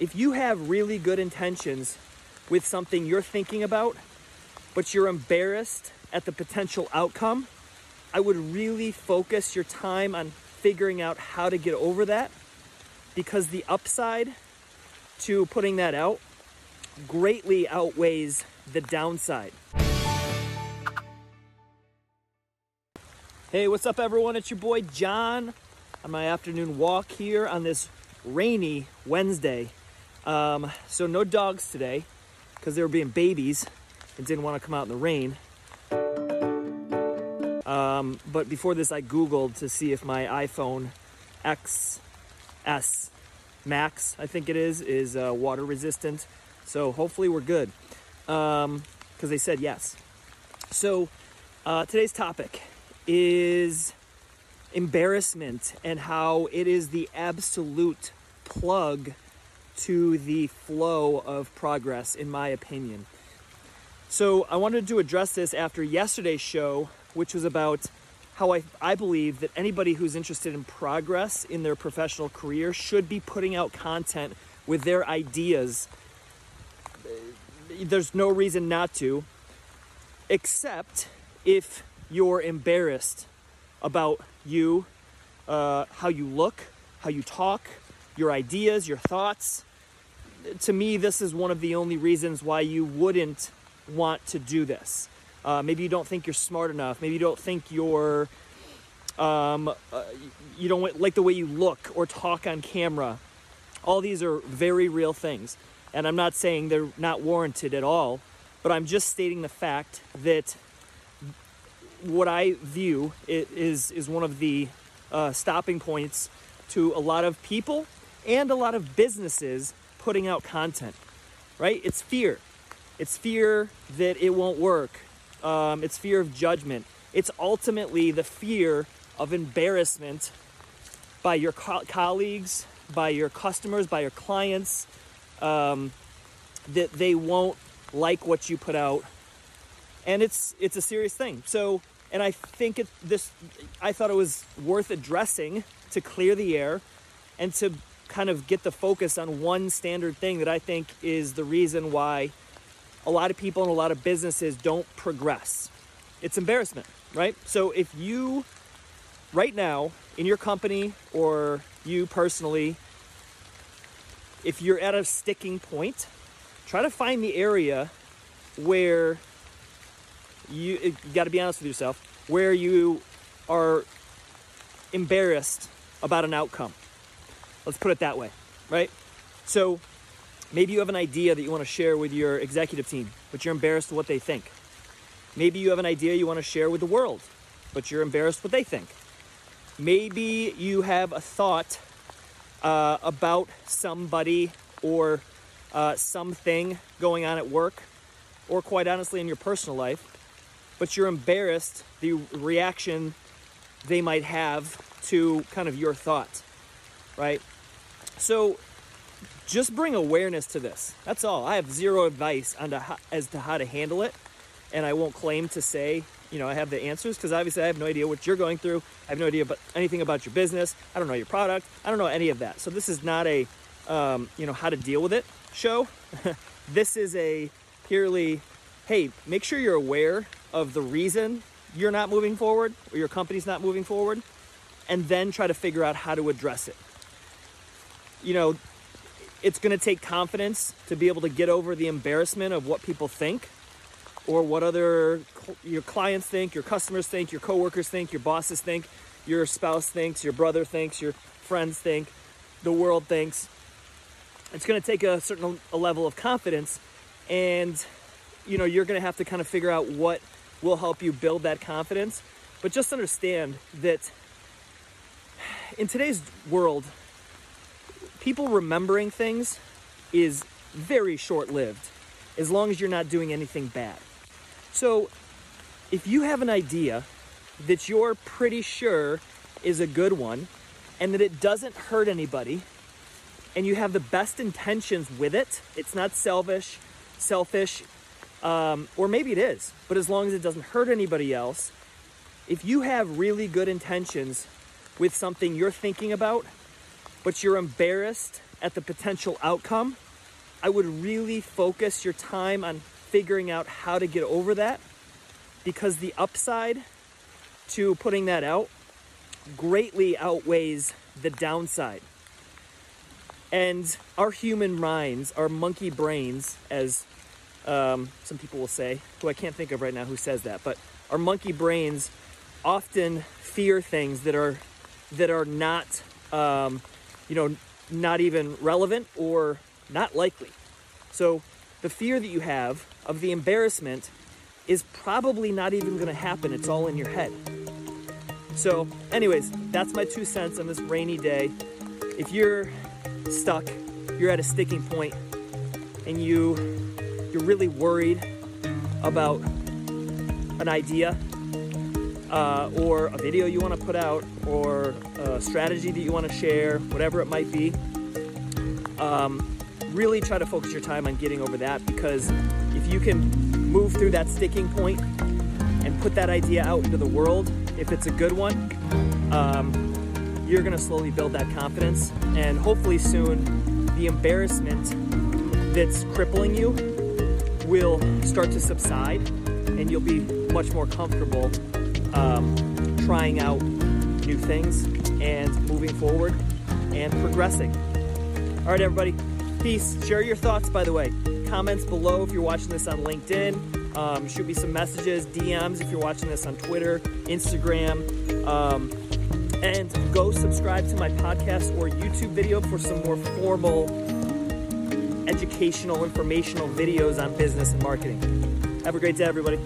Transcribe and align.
if 0.00 0.16
you 0.16 0.32
have 0.32 0.70
really 0.70 0.98
good 0.98 1.18
intentions 1.18 1.98
with 2.48 2.66
something 2.66 3.04
you're 3.04 3.20
thinking 3.20 3.62
about, 3.62 3.96
but 4.74 4.94
you're 4.94 5.06
embarrassed 5.06 5.92
at 6.10 6.24
the 6.24 6.32
potential 6.32 6.88
outcome, 6.94 7.46
I 8.14 8.20
would 8.20 8.36
really 8.36 8.92
focus 8.92 9.54
your 9.54 9.64
time 9.64 10.14
on 10.14 10.30
figuring 10.30 11.02
out 11.02 11.18
how 11.18 11.50
to 11.50 11.58
get 11.58 11.74
over 11.74 12.06
that 12.06 12.30
because 13.14 13.48
the 13.48 13.62
upside 13.68 14.32
to 15.20 15.44
putting 15.46 15.76
that 15.76 15.94
out 15.94 16.18
greatly 17.06 17.68
outweighs 17.68 18.44
the 18.72 18.80
downside. 18.80 19.52
Hey, 23.52 23.68
what's 23.68 23.84
up, 23.84 24.00
everyone? 24.00 24.34
It's 24.34 24.50
your 24.50 24.58
boy 24.58 24.80
John 24.80 25.52
on 26.02 26.10
my 26.10 26.26
afternoon 26.26 26.78
walk 26.78 27.12
here 27.12 27.46
on 27.46 27.64
this 27.64 27.90
rainy 28.24 28.86
Wednesday. 29.04 29.68
Um, 30.26 30.70
so, 30.86 31.06
no 31.06 31.24
dogs 31.24 31.70
today 31.70 32.04
because 32.56 32.74
they 32.76 32.82
were 32.82 32.88
being 32.88 33.08
babies 33.08 33.66
and 34.18 34.26
didn't 34.26 34.44
want 34.44 34.60
to 34.60 34.64
come 34.64 34.74
out 34.74 34.82
in 34.82 34.88
the 34.90 34.96
rain. 34.96 35.36
Um, 37.66 38.18
but 38.30 38.48
before 38.48 38.74
this, 38.74 38.92
I 38.92 39.00
Googled 39.00 39.56
to 39.58 39.68
see 39.68 39.92
if 39.92 40.04
my 40.04 40.24
iPhone 40.24 40.88
XS 41.44 43.10
Max, 43.64 44.16
I 44.18 44.26
think 44.26 44.48
it 44.48 44.56
is, 44.56 44.80
is 44.80 45.16
uh, 45.16 45.32
water 45.34 45.64
resistant. 45.64 46.26
So 46.64 46.92
hopefully 46.92 47.28
we're 47.28 47.40
good 47.40 47.70
because 48.26 48.64
um, 48.64 48.82
they 49.20 49.38
said 49.38 49.60
yes. 49.60 49.96
So 50.70 51.08
uh, 51.64 51.84
today's 51.86 52.12
topic 52.12 52.62
is 53.06 53.92
embarrassment 54.72 55.74
and 55.82 56.00
how 56.00 56.48
it 56.52 56.66
is 56.66 56.88
the 56.88 57.08
absolute 57.14 58.12
plug 58.44 59.12
to 59.84 60.18
the 60.18 60.46
flow 60.46 61.18
of 61.18 61.54
progress, 61.54 62.14
in 62.14 62.30
my 62.30 62.48
opinion. 62.48 63.06
So 64.08 64.46
I 64.50 64.56
wanted 64.56 64.88
to 64.88 64.98
address 64.98 65.32
this 65.32 65.54
after 65.54 65.82
yesterday's 65.82 66.40
show, 66.40 66.88
which 67.14 67.32
was 67.32 67.44
about 67.44 67.86
how 68.34 68.52
I, 68.52 68.62
I 68.80 68.94
believe 68.94 69.40
that 69.40 69.50
anybody 69.54 69.94
who's 69.94 70.16
interested 70.16 70.54
in 70.54 70.64
progress 70.64 71.44
in 71.44 71.62
their 71.62 71.76
professional 71.76 72.28
career 72.28 72.72
should 72.72 73.08
be 73.08 73.20
putting 73.20 73.54
out 73.54 73.72
content 73.72 74.34
with 74.66 74.82
their 74.82 75.06
ideas. 75.06 75.88
There's 77.80 78.14
no 78.14 78.28
reason 78.28 78.68
not 78.68 78.94
to, 78.94 79.24
except 80.28 81.08
if 81.44 81.82
you're 82.10 82.40
embarrassed 82.40 83.26
about 83.82 84.20
you, 84.44 84.86
uh, 85.48 85.84
how 85.96 86.08
you 86.08 86.26
look, 86.26 86.64
how 87.00 87.10
you 87.10 87.22
talk, 87.22 87.68
your 88.16 88.32
ideas, 88.32 88.88
your 88.88 88.98
thoughts. 88.98 89.64
To 90.60 90.72
me, 90.72 90.96
this 90.96 91.20
is 91.20 91.34
one 91.34 91.50
of 91.50 91.60
the 91.60 91.74
only 91.74 91.96
reasons 91.96 92.42
why 92.42 92.60
you 92.60 92.84
wouldn't 92.84 93.50
want 93.88 94.24
to 94.26 94.38
do 94.38 94.64
this. 94.64 95.08
Uh, 95.44 95.62
maybe 95.62 95.82
you 95.82 95.88
don't 95.88 96.06
think 96.06 96.26
you're 96.26 96.34
smart 96.34 96.70
enough. 96.70 97.00
Maybe 97.00 97.14
you 97.14 97.18
don't 97.18 97.38
think 97.38 97.70
you're, 97.70 98.28
um, 99.18 99.68
uh, 99.68 100.02
you 100.58 100.68
don't 100.68 101.00
like 101.00 101.14
the 101.14 101.22
way 101.22 101.32
you 101.32 101.46
look 101.46 101.90
or 101.94 102.06
talk 102.06 102.46
on 102.46 102.62
camera. 102.62 103.18
All 103.84 104.00
these 104.00 104.22
are 104.22 104.38
very 104.38 104.88
real 104.88 105.12
things. 105.12 105.56
And 105.92 106.06
I'm 106.06 106.16
not 106.16 106.34
saying 106.34 106.68
they're 106.68 106.88
not 106.96 107.20
warranted 107.22 107.74
at 107.74 107.82
all, 107.82 108.20
but 108.62 108.70
I'm 108.70 108.86
just 108.86 109.08
stating 109.08 109.42
the 109.42 109.48
fact 109.48 110.02
that 110.22 110.56
what 112.02 112.28
I 112.28 112.52
view 112.52 113.12
is, 113.26 113.90
is 113.90 114.08
one 114.08 114.22
of 114.22 114.38
the 114.38 114.68
uh, 115.10 115.32
stopping 115.32 115.80
points 115.80 116.30
to 116.70 116.92
a 116.94 117.00
lot 117.00 117.24
of 117.24 117.42
people 117.42 117.86
and 118.26 118.50
a 118.50 118.54
lot 118.54 118.74
of 118.74 118.96
businesses 118.96 119.74
putting 120.00 120.26
out 120.26 120.42
content, 120.42 120.94
right? 121.58 121.80
It's 121.84 122.02
fear. 122.02 122.38
It's 122.98 123.16
fear 123.16 123.70
that 123.96 124.16
it 124.16 124.30
won't 124.30 124.58
work. 124.58 125.00
Um, 125.42 125.82
it's 125.84 125.96
fear 125.96 126.20
of 126.20 126.34
judgment. 126.34 126.86
It's 127.12 127.30
ultimately 127.38 128.10
the 128.10 128.24
fear 128.24 128.86
of 129.18 129.32
embarrassment 129.32 130.32
by 131.22 131.34
your 131.34 131.52
co- 131.52 131.82
colleagues, 131.86 132.66
by 132.94 133.10
your 133.10 133.28
customers, 133.28 133.86
by 133.86 134.00
your 134.00 134.10
clients, 134.10 134.86
um, 135.40 135.92
that 136.68 136.92
they 136.92 137.14
won't 137.14 137.56
like 137.92 138.26
what 138.26 138.48
you 138.48 138.56
put 138.56 138.74
out. 138.74 139.04
And 140.06 140.22
it's 140.22 140.54
it's 140.58 140.76
a 140.76 140.82
serious 140.82 141.14
thing. 141.14 141.42
So, 141.46 141.82
and 142.12 142.22
I 142.22 142.30
think 142.30 142.78
it 142.78 142.88
this 143.02 143.30
I 143.82 143.92
thought 143.92 144.10
it 144.10 144.16
was 144.16 144.44
worth 144.62 144.90
addressing 144.90 145.64
to 145.90 146.00
clear 146.00 146.34
the 146.34 146.56
air 146.56 146.80
and 147.38 147.52
to 147.54 147.72
kind 148.10 148.28
of 148.28 148.46
get 148.46 148.62
the 148.64 148.72
focus 148.72 149.16
on 149.16 149.40
one 149.40 149.70
standard 149.70 150.16
thing 150.16 150.40
that 150.40 150.48
I 150.48 150.58
think 150.58 150.88
is 151.02 151.34
the 151.34 151.44
reason 151.44 151.92
why 151.92 152.30
a 153.06 153.10
lot 153.10 153.30
of 153.30 153.36
people 153.36 153.62
and 153.62 153.70
a 153.70 153.74
lot 153.74 153.90
of 153.90 154.04
businesses 154.04 154.56
don't 154.56 154.84
progress. 154.96 155.70
It's 156.20 156.36
embarrassment, 156.36 156.86
right? 157.14 157.34
So 157.46 157.70
if 157.70 157.94
you, 157.96 158.44
right 159.32 159.54
now, 159.54 159.92
in 160.18 160.26
your 160.26 160.36
company 160.36 160.92
or 161.14 161.62
you 161.84 162.06
personally, 162.06 162.76
if 164.44 164.60
you're 164.60 164.80
at 164.80 164.94
a 164.94 165.04
sticking 165.04 165.58
point, 165.58 166.06
try 166.66 166.82
to 166.82 166.90
find 166.90 167.22
the 167.22 167.36
area 167.36 167.90
where 168.56 169.18
you, 170.50 170.78
you 170.82 170.96
got 171.14 171.24
to 171.24 171.30
be 171.30 171.40
honest 171.40 171.60
with 171.60 171.68
yourself, 171.68 172.24
where 172.28 172.52
you 172.52 173.00
are 173.48 173.84
embarrassed 174.92 175.68
about 176.02 176.24
an 176.24 176.34
outcome. 176.34 176.74
Let's 177.70 177.78
put 177.78 177.92
it 177.92 178.00
that 178.00 178.18
way, 178.18 178.30
right? 178.68 178.90
So 179.46 179.80
Maybe 180.52 180.72
you 180.72 180.80
have 180.80 180.88
an 180.88 180.96
idea 180.96 181.32
that 181.36 181.42
you 181.42 181.50
want 181.50 181.60
to 181.60 181.68
share 181.68 181.96
with 181.96 182.12
your 182.12 182.36
executive 182.38 182.88
team, 182.88 183.12
but 183.30 183.44
you're 183.44 183.54
embarrassed 183.54 183.92
what 183.92 184.08
they 184.08 184.18
think. 184.18 184.50
Maybe 185.36 185.60
you 185.60 185.70
have 185.70 185.78
an 185.78 185.86
idea 185.86 186.14
you 186.14 186.26
want 186.26 186.38
to 186.38 186.42
share 186.42 186.68
with 186.68 186.80
the 186.80 186.88
world, 186.88 187.20
but 187.72 187.88
you're 187.88 188.02
embarrassed 188.02 188.42
what 188.42 188.50
they 188.50 188.64
think. 188.64 188.88
Maybe 189.78 190.52
you 190.58 190.82
have 190.82 191.12
a 191.12 191.20
thought 191.20 191.78
uh, 192.64 192.98
about 193.00 193.48
somebody 193.64 194.50
or 194.82 195.20
uh, 195.72 195.94
something 195.94 196.78
going 197.00 197.24
on 197.24 197.38
at 197.38 197.48
work, 197.48 197.84
or 198.48 198.60
quite 198.60 198.88
honestly 198.88 199.20
in 199.20 199.28
your 199.28 199.36
personal 199.36 199.76
life, 199.76 200.04
but 200.80 200.96
you're 200.96 201.06
embarrassed 201.06 201.84
the 202.00 202.14
reaction 202.32 203.14
they 203.86 204.00
might 204.00 204.24
have 204.24 204.76
to 205.02 205.44
kind 205.52 205.68
of 205.68 205.78
your 205.78 205.94
thought, 205.94 206.42
right? 207.16 207.40
So 208.18 208.58
just 209.46 209.74
bring 209.74 209.94
awareness 209.94 210.46
to 210.48 210.60
this. 210.60 210.94
That's 211.04 211.24
all. 211.24 211.46
I 211.46 211.56
have 211.56 211.70
zero 211.70 212.04
advice 212.04 212.54
on 212.58 212.72
how, 212.72 212.96
as 213.10 213.26
to 213.28 213.40
how 213.40 213.58
to 213.58 213.64
handle 213.64 214.02
it, 214.02 214.14
and 214.72 214.86
I 214.86 214.92
won't 214.92 215.14
claim 215.14 215.48
to 215.50 215.62
say, 215.62 216.04
you 216.30 216.38
know, 216.38 216.48
I 216.48 216.54
have 216.54 216.70
the 216.70 216.82
answers 216.84 217.16
because 217.16 217.32
obviously 217.32 217.62
I 217.62 217.66
have 217.66 217.78
no 217.78 217.86
idea 217.86 218.06
what 218.06 218.26
you're 218.26 218.36
going 218.36 218.58
through. 218.58 218.82
I 219.08 219.10
have 219.10 219.18
no 219.18 219.26
idea 219.26 219.42
about 219.42 219.58
anything 219.74 220.00
about 220.00 220.24
your 220.24 220.32
business. 220.32 220.76
I 220.94 221.00
don't 221.00 221.08
know 221.08 221.14
your 221.14 221.26
product. 221.26 221.66
I 221.84 221.90
don't 221.90 221.98
know 221.98 222.06
any 222.06 222.28
of 222.28 222.38
that. 222.38 222.60
So 222.60 222.70
this 222.70 222.88
is 222.88 223.02
not 223.02 223.26
a, 223.26 223.46
um, 223.88 224.28
you 224.36 224.46
know, 224.46 224.52
how 224.52 224.70
to 224.70 224.76
deal 224.76 225.02
with 225.02 225.12
it 225.12 225.24
show. 225.52 225.88
this 226.72 226.96
is 226.96 227.16
a 227.16 227.50
purely, 227.88 228.40
hey, 228.86 229.10
make 229.26 229.42
sure 229.42 229.58
you're 229.58 229.74
aware 229.74 230.26
of 230.52 230.74
the 230.74 230.82
reason 230.82 231.42
you're 231.76 231.90
not 231.90 232.08
moving 232.08 232.36
forward 232.36 232.74
or 232.92 232.98
your 232.98 233.08
company's 233.08 233.46
not 233.46 233.60
moving 233.60 233.84
forward, 233.84 234.22
and 234.88 235.06
then 235.08 235.30
try 235.30 235.46
to 235.46 235.54
figure 235.54 235.84
out 235.84 235.94
how 235.94 236.14
to 236.14 236.28
address 236.28 236.68
it. 236.68 236.76
You 238.22 238.34
know, 238.34 238.56
it's 239.42 239.58
going 239.58 239.76
to 239.76 239.82
take 239.82 240.02
confidence 240.02 240.74
to 240.88 240.96
be 240.96 241.08
able 241.08 241.22
to 241.22 241.28
get 241.28 241.48
over 241.48 241.74
the 241.74 241.88
embarrassment 241.88 242.52
of 242.52 242.66
what 242.66 242.82
people 242.82 243.08
think 243.08 243.48
or 244.26 244.42
what 244.42 244.62
other 244.62 245.20
your 245.64 245.82
clients 245.82 246.26
think, 246.26 246.54
your 246.54 246.62
customers 246.62 247.06
think, 247.06 247.32
your 247.32 247.40
coworkers 247.40 247.88
think, 247.88 248.12
your 248.12 248.20
bosses 248.20 248.60
think, 248.60 248.86
your 249.26 249.46
spouse 249.46 249.88
thinks, 249.88 250.22
your 250.22 250.32
brother 250.32 250.64
thinks, 250.64 251.00
your 251.00 251.12
friends 251.12 251.78
think, 251.78 252.12
the 252.62 252.72
world 252.72 253.04
thinks. 253.04 253.48
It's 254.52 254.66
going 254.66 254.80
to 254.80 254.86
take 254.86 255.02
a 255.02 255.20
certain 255.20 255.60
a 255.72 255.76
level 255.76 256.06
of 256.06 256.16
confidence 256.16 256.78
and 257.28 257.82
you 258.46 258.58
know, 258.58 258.64
you're 258.64 258.84
going 258.84 259.00
to 259.00 259.04
have 259.04 259.16
to 259.18 259.24
kind 259.24 259.40
of 259.40 259.46
figure 259.46 259.70
out 259.70 259.88
what 259.88 260.20
will 260.62 260.76
help 260.76 261.02
you 261.02 261.12
build 261.12 261.42
that 261.42 261.60
confidence. 261.60 262.22
But 262.62 262.72
just 262.72 262.92
understand 262.92 263.56
that 263.80 264.10
in 265.78 265.86
today's 265.86 266.22
world, 266.50 266.84
people 268.20 268.48
remembering 268.48 269.10
things 269.10 269.58
is 270.12 270.44
very 270.72 271.16
short 271.16 271.50
lived 271.50 271.88
as 272.38 272.50
long 272.50 272.70
as 272.70 272.80
you're 272.80 272.90
not 272.90 273.08
doing 273.08 273.32
anything 273.32 273.66
bad. 273.66 273.98
So, 274.72 275.10
if 275.90 276.06
you 276.06 276.22
have 276.22 276.42
an 276.42 276.50
idea 276.50 277.04
that 277.66 277.88
you're 277.88 278.14
pretty 278.14 278.62
sure 278.62 279.20
is 279.62 279.80
a 279.80 279.86
good 279.86 280.12
one 280.12 280.46
and 281.00 281.12
that 281.12 281.20
it 281.20 281.40
doesn't 281.40 281.74
hurt 281.74 282.06
anybody 282.06 282.62
and 283.56 283.66
you 283.66 283.74
have 283.74 283.92
the 283.92 284.00
best 284.00 284.38
intentions 284.38 285.10
with 285.18 285.34
it, 285.34 285.60
it's 285.76 285.94
not 285.94 286.12
selfish, 286.12 286.78
selfish, 287.18 287.82
um, 288.42 288.88
or 288.96 289.08
maybe 289.08 289.32
it 289.32 289.38
is, 289.38 289.72
but 289.88 289.96
as 289.96 290.08
long 290.08 290.28
as 290.28 290.32
it 290.32 290.42
doesn't 290.42 290.66
hurt 290.66 290.88
anybody 290.88 291.34
else, 291.34 291.72
if 292.48 292.64
you 292.64 292.82
have 292.82 293.18
really 293.18 293.48
good 293.48 293.68
intentions 293.68 294.46
with 294.98 295.14
something 295.14 295.54
you're 295.54 295.70
thinking 295.70 296.12
about, 296.12 296.46
but 297.24 297.42
you're 297.42 297.56
embarrassed 297.56 298.40
at 298.62 298.74
the 298.74 298.80
potential 298.80 299.38
outcome, 299.42 299.96
I 300.62 300.68
would 300.68 300.86
really 300.86 301.40
focus 301.40 302.04
your 302.04 302.14
time 302.14 302.64
on 302.64 302.80
figuring 302.80 303.50
out 303.50 303.66
how 303.66 303.98
to 303.98 304.06
get 304.06 304.22
over 304.22 304.54
that 304.54 304.80
because 305.64 305.96
the 305.96 306.14
upside 306.16 306.82
to 307.68 307.94
putting 307.96 308.26
that 308.26 308.44
out 308.44 308.68
greatly 309.56 310.16
outweighs 310.18 310.92
the 311.20 311.30
downside. 311.30 312.02
And 313.52 313.96
our 314.16 314.30
human 314.30 314.78
minds, 314.78 315.32
our 315.36 315.48
monkey 315.48 315.90
brains, 315.90 316.56
as 316.70 317.04
um, 317.66 318.10
some 318.24 318.38
people 318.38 318.60
will 318.60 318.68
say, 318.68 319.00
who 319.20 319.28
I 319.28 319.32
can't 319.32 319.54
think 319.54 319.72
of 319.72 319.82
right 319.82 319.92
now 319.92 320.04
who 320.04 320.16
says 320.16 320.42
that, 320.42 320.62
but 320.62 320.78
our 321.10 321.18
monkey 321.18 321.52
brains 321.52 322.10
often 322.64 323.22
fear 323.40 323.80
things 323.80 324.20
that 324.20 324.34
are 324.34 324.58
that 325.12 325.30
are 325.30 325.44
not, 325.44 326.02
um, 326.32 326.80
you 327.30 327.36
know, 327.36 327.56
not 327.90 328.20
even 328.20 328.56
relevant 328.60 329.06
or 329.16 329.58
not 329.88 330.14
likely. 330.14 330.50
So 331.12 331.40
the 331.80 331.88
fear 331.88 332.20
that 332.20 332.26
you 332.26 332.40
have 332.40 332.84
of 333.06 333.20
the 333.20 333.30
embarrassment 333.30 334.10
is 334.66 334.82
probably 334.92 335.52
not 335.52 335.72
even 335.72 335.94
going 335.94 336.08
to 336.08 336.12
happen. 336.12 336.52
It's 336.52 336.68
all 336.68 336.88
in 336.88 336.96
your 336.96 337.08
head. 337.08 337.32
So, 338.56 338.88
anyways, 339.12 339.50
that's 339.70 339.94
my 339.94 340.04
two 340.04 340.24
cents 340.24 340.58
on 340.58 340.66
this 340.66 340.80
rainy 340.80 341.16
day. 341.16 341.50
If 342.18 342.32
you're 342.32 342.68
stuck, 343.30 343.70
you're 344.18 344.30
at 344.30 344.40
a 344.40 344.42
sticking 344.42 344.82
point, 344.82 345.14
and 346.06 346.22
you 346.22 346.56
you're 347.32 347.44
really 347.44 347.68
worried 347.68 348.20
about 349.02 349.40
an 349.40 350.68
idea 350.68 351.16
uh, 352.30 352.70
or 352.78 353.06
a 353.06 353.18
video 353.18 353.46
you 353.46 353.60
want 353.60 353.78
to 353.78 353.84
put 353.84 353.96
out 353.96 354.24
or 354.46 354.94
a 355.18 355.40
strategy 355.40 355.90
that 355.90 356.00
you 356.00 356.12
want 356.12 356.28
to 356.28 356.32
share, 356.32 356.78
whatever 356.78 357.20
it 357.20 357.26
might 357.26 357.50
be, 357.50 357.72
um, 358.98 359.56
really 359.90 360.20
try 360.20 360.38
to 360.38 360.46
focus 360.46 360.72
your 360.72 360.80
time 360.80 361.06
on 361.06 361.16
getting 361.16 361.40
over 361.40 361.56
that 361.56 361.84
because 361.86 362.30
if 362.74 362.86
you 362.92 363.00
can 363.00 363.18
move 363.72 363.92
through 363.92 364.10
that 364.10 364.28
sticking 364.28 364.68
point 364.68 365.00
and 365.84 366.00
put 366.00 366.14
that 366.14 366.30
idea 366.30 366.64
out 366.64 366.84
into 366.84 366.96
the 366.96 367.06
world, 367.06 367.50
if 367.78 367.92
it's 367.92 368.06
a 368.06 368.10
good 368.10 368.32
one, 368.32 368.54
um, 369.32 369.72
you're 370.46 370.62
going 370.62 370.72
to 370.72 370.78
slowly 370.78 371.10
build 371.10 371.32
that 371.32 371.48
confidence. 371.56 372.12
And 372.34 372.58
hopefully, 372.58 372.98
soon, 372.98 373.86
the 373.96 374.06
embarrassment 374.06 374.94
that's 375.74 376.04
crippling 376.14 376.54
you 376.54 376.70
will 377.66 378.00
start 378.22 378.50
to 378.50 378.60
subside 378.60 379.20
and 379.68 379.90
you'll 379.90 380.00
be 380.00 380.20
much 380.52 380.72
more 380.72 380.86
comfortable 380.86 381.50
um, 382.14 382.96
trying 383.04 383.40
out 383.40 383.62
new 383.62 384.36
things 384.36 384.84
and 385.20 385.54
moving 385.68 385.94
forward 385.94 386.34
and 386.92 387.12
progressing. 387.20 387.74
All 388.60 388.72
right, 388.72 388.80
everybody. 388.80 389.14
Peace. 389.62 390.02
Share 390.06 390.22
your 390.22 390.36
thoughts, 390.36 390.68
by 390.68 390.84
the 390.84 390.92
way. 390.92 391.12
Comments 391.46 391.84
below 391.84 392.22
if 392.22 392.32
you're 392.32 392.42
watching 392.42 392.68
this 392.68 392.86
on 392.86 393.00
LinkedIn. 393.00 393.96
Um, 393.96 394.28
shoot 394.28 394.46
me 394.46 394.54
some 394.54 394.72
messages, 394.72 395.26
DMs 395.26 395.80
if 395.80 395.90
you're 395.90 396.00
watching 396.00 396.28
this 396.28 396.46
on 396.46 396.56
Twitter, 396.56 397.00
Instagram. 397.00 398.46
Um, 398.46 398.90
and 399.62 399.90
go 400.14 400.30
subscribe 400.30 400.88
to 400.88 400.96
my 400.96 401.10
podcast 401.10 401.76
or 401.78 401.88
YouTube 401.90 402.30
video 402.30 402.60
for 402.60 402.78
some 402.78 403.02
more 403.02 403.16
formal 403.16 403.88
educational, 405.28 406.04
informational 406.04 406.68
videos 406.68 407.22
on 407.22 407.36
business 407.36 407.72
and 407.72 407.82
marketing. 407.82 408.82
Have 408.84 408.94
a 408.94 409.00
great 409.00 409.16
day, 409.16 409.24
everybody. 409.24 409.58